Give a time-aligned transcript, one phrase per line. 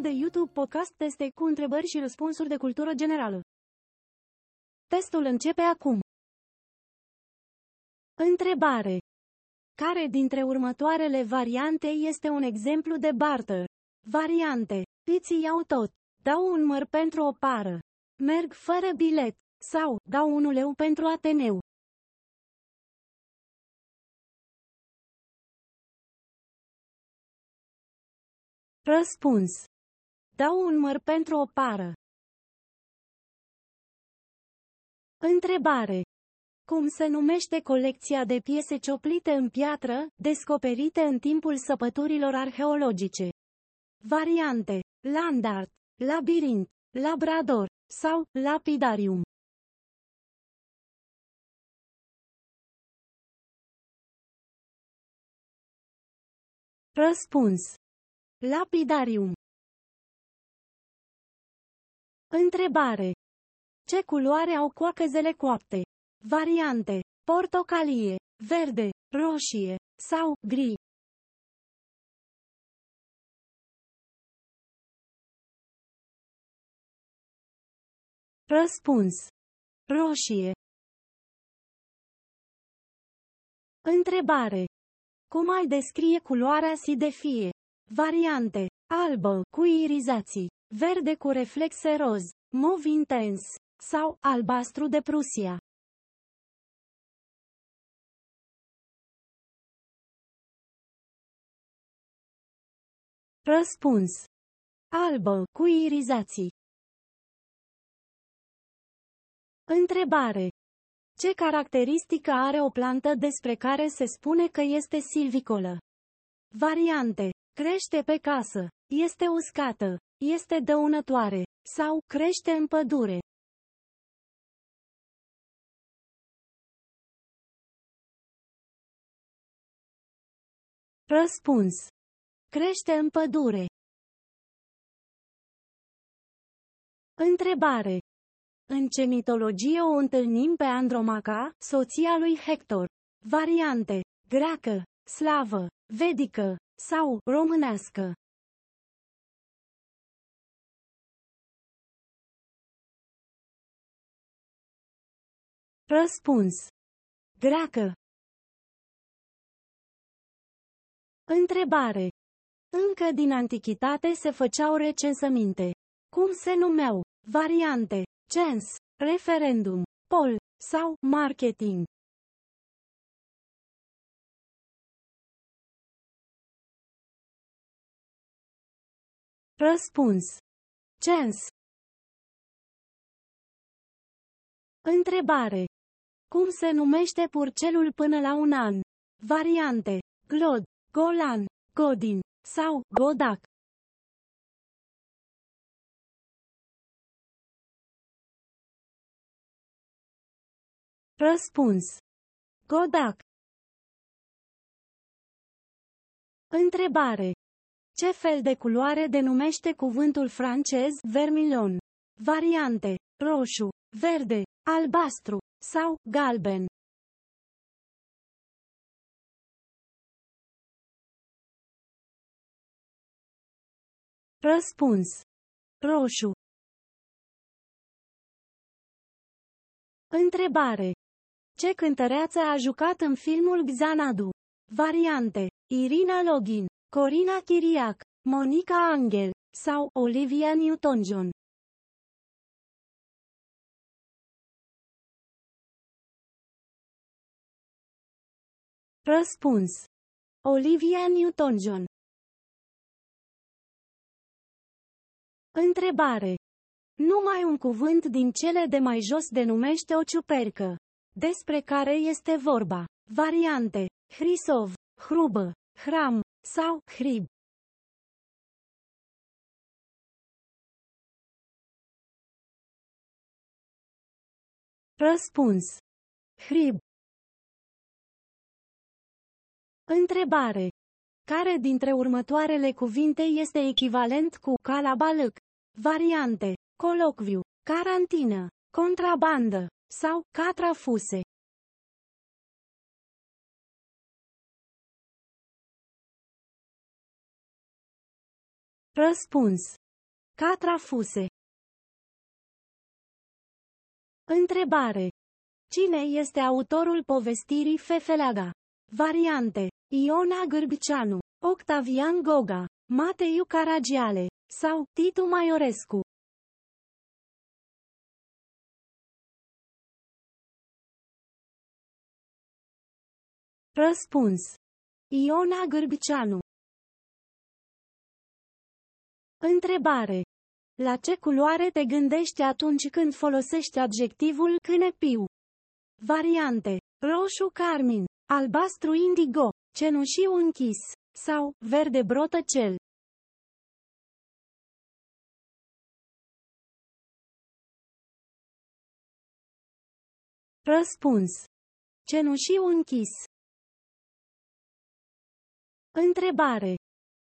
[0.00, 3.40] Canalul de YouTube Podcast Teste cu întrebări și răspunsuri de cultură generală.
[4.86, 6.00] Testul începe acum.
[8.14, 8.98] Întrebare.
[9.74, 13.64] Care dintre următoarele variante este un exemplu de barter?
[14.06, 14.82] Variante.
[15.16, 15.90] Îți iau tot.
[16.22, 17.78] Dau un măr pentru o pară.
[18.22, 19.34] Merg fără bilet.
[19.72, 21.58] Sau, dau un leu pentru Ateneu.
[28.82, 29.50] Răspuns.
[30.40, 31.92] Dau un măr pentru o pară.
[35.18, 36.02] Întrebare.
[36.64, 43.28] Cum se numește colecția de piese cioplite în piatră, descoperite în timpul săpăturilor arheologice?
[44.08, 44.80] Variante.
[45.00, 47.66] Landart, labirint, labrador
[48.00, 49.22] sau lapidarium.
[56.92, 57.74] Răspuns.
[58.38, 59.39] Lapidarium.
[62.32, 63.12] Întrebare.
[63.86, 65.82] Ce culoare au coacăzele coapte?
[66.28, 67.00] Variante.
[67.24, 68.16] Portocalie,
[68.48, 69.76] verde, roșie
[70.08, 70.74] sau gri.
[78.48, 79.14] Răspuns.
[79.88, 80.52] Roșie.
[83.80, 84.64] Întrebare.
[85.28, 87.50] Cum ai descrie culoarea si de fie?
[87.94, 88.66] Variante.
[88.86, 90.48] Albă, cu irizații.
[90.72, 92.22] Verde cu reflexe roz.
[92.52, 93.40] Mov intens.
[93.76, 95.58] Sau albastru de Prusia.
[103.42, 104.24] Răspuns.
[104.88, 106.50] Albă, cu irizații.
[109.64, 110.48] Întrebare.
[111.18, 115.78] Ce caracteristică are o plantă despre care se spune că este silvicolă?
[116.58, 117.30] Variante.
[117.52, 118.68] Crește pe casă.
[118.86, 119.96] Este uscată.
[120.36, 121.42] Este dăunătoare.
[121.76, 123.18] Sau crește în pădure.
[131.08, 131.74] Răspuns.
[132.48, 133.66] Crește în pădure.
[137.14, 137.98] Întrebare.
[138.66, 142.88] În ce mitologie o întâlnim pe Andromaca, soția lui Hector?
[143.26, 144.00] Variante.
[144.28, 144.82] Greacă,
[145.16, 146.56] slavă, vedică
[146.88, 148.12] sau românească.
[155.88, 156.54] Răspuns.
[157.38, 157.92] Greacă.
[161.24, 162.08] Întrebare.
[162.86, 165.70] Încă din antichitate se făceau recensăminte.
[166.16, 167.02] Cum se numeau?
[167.30, 168.02] Variante.
[168.34, 168.64] Cens,
[169.04, 170.36] referendum, poll
[170.70, 171.84] sau marketing.
[179.68, 180.24] Răspuns.
[181.00, 181.36] Cens.
[184.80, 185.64] Întrebare.
[186.34, 188.80] Cum se numește purcelul până la un an?
[189.26, 189.98] Variante.
[190.28, 190.62] Glod,
[190.92, 192.20] Golan, Godin
[192.54, 193.40] sau Godac.
[201.16, 201.84] Răspuns.
[202.66, 203.16] Godac.
[206.48, 207.32] Întrebare.
[208.00, 211.78] Ce fel de culoare denumește cuvântul francez vermilion?
[212.22, 212.94] Variante.
[213.24, 213.68] Roșu,
[214.00, 215.38] verde, albastru
[215.72, 216.66] sau galben.
[224.38, 225.08] Răspuns.
[225.78, 226.32] Roșu.
[230.08, 230.92] Întrebare.
[231.58, 234.30] Ce cântăreață a jucat în filmul Xanadu?
[234.72, 235.48] Variante.
[235.70, 236.66] Irina Login,
[236.96, 241.30] Corina Chiriac, Monica Angel sau Olivia Newton-John.
[249.02, 249.70] Răspuns.
[250.44, 251.84] Olivia Newton-John.
[255.50, 256.34] Întrebare.
[256.94, 260.76] Numai un cuvânt din cele de mai jos denumește o ciupercă.
[261.16, 262.84] Despre care este vorba.
[263.14, 263.86] Variante.
[264.14, 265.52] Hrisov, hrubă,
[265.84, 266.20] hram
[266.54, 267.24] sau hrib.
[274.98, 275.64] Răspuns.
[276.46, 276.78] Hrib.
[279.84, 280.68] Întrebare.
[281.24, 285.36] Care dintre următoarele cuvinte este echivalent cu calabalâc?
[285.78, 286.54] Variante.
[286.76, 291.20] Colocviu, carantină, contrabandă sau catrafuse.
[299.08, 299.74] Răspuns.
[300.36, 301.26] Catrafuse.
[304.24, 305.08] Întrebare.
[305.70, 308.50] Cine este autorul povestirii Fefeleaga?
[308.92, 309.68] Variante.
[309.92, 314.26] Iona Gârbicianu, Octavian Goga, Mateiu Caragiale
[314.60, 316.00] sau Titu Maiorescu.
[323.72, 324.54] Răspuns.
[325.08, 326.49] Iona Gârbicianu.
[329.42, 330.22] Întrebare.
[330.82, 335.24] La ce culoare te gândești atunci când folosești adjectivul cânepiu?
[336.06, 336.78] Variante.
[336.98, 340.78] Roșu carmin, albastru indigo, cenușiu închis
[341.24, 342.76] sau verde brotăcel.
[350.62, 351.30] Răspuns.
[352.06, 353.10] Cenușiu închis.
[355.90, 356.74] Întrebare.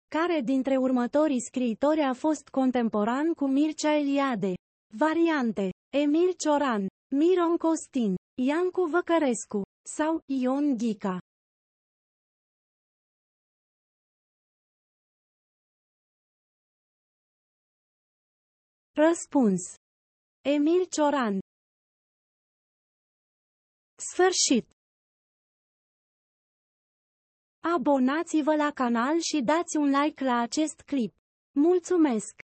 [0.09, 4.53] Care dintre următorii scriitori a fost contemporan cu Mircea Eliade?
[4.97, 5.69] Variante.
[5.93, 9.61] Emil Cioran, Miron Costin, Iancu Văcărescu
[9.95, 11.19] sau Ion Ghica.
[18.93, 19.61] Răspuns.
[20.41, 21.39] Emil Cioran.
[23.95, 24.76] Sfârșit.
[27.75, 31.13] Abonați-vă la canal și dați un like la acest clip.
[31.51, 32.41] Mulțumesc!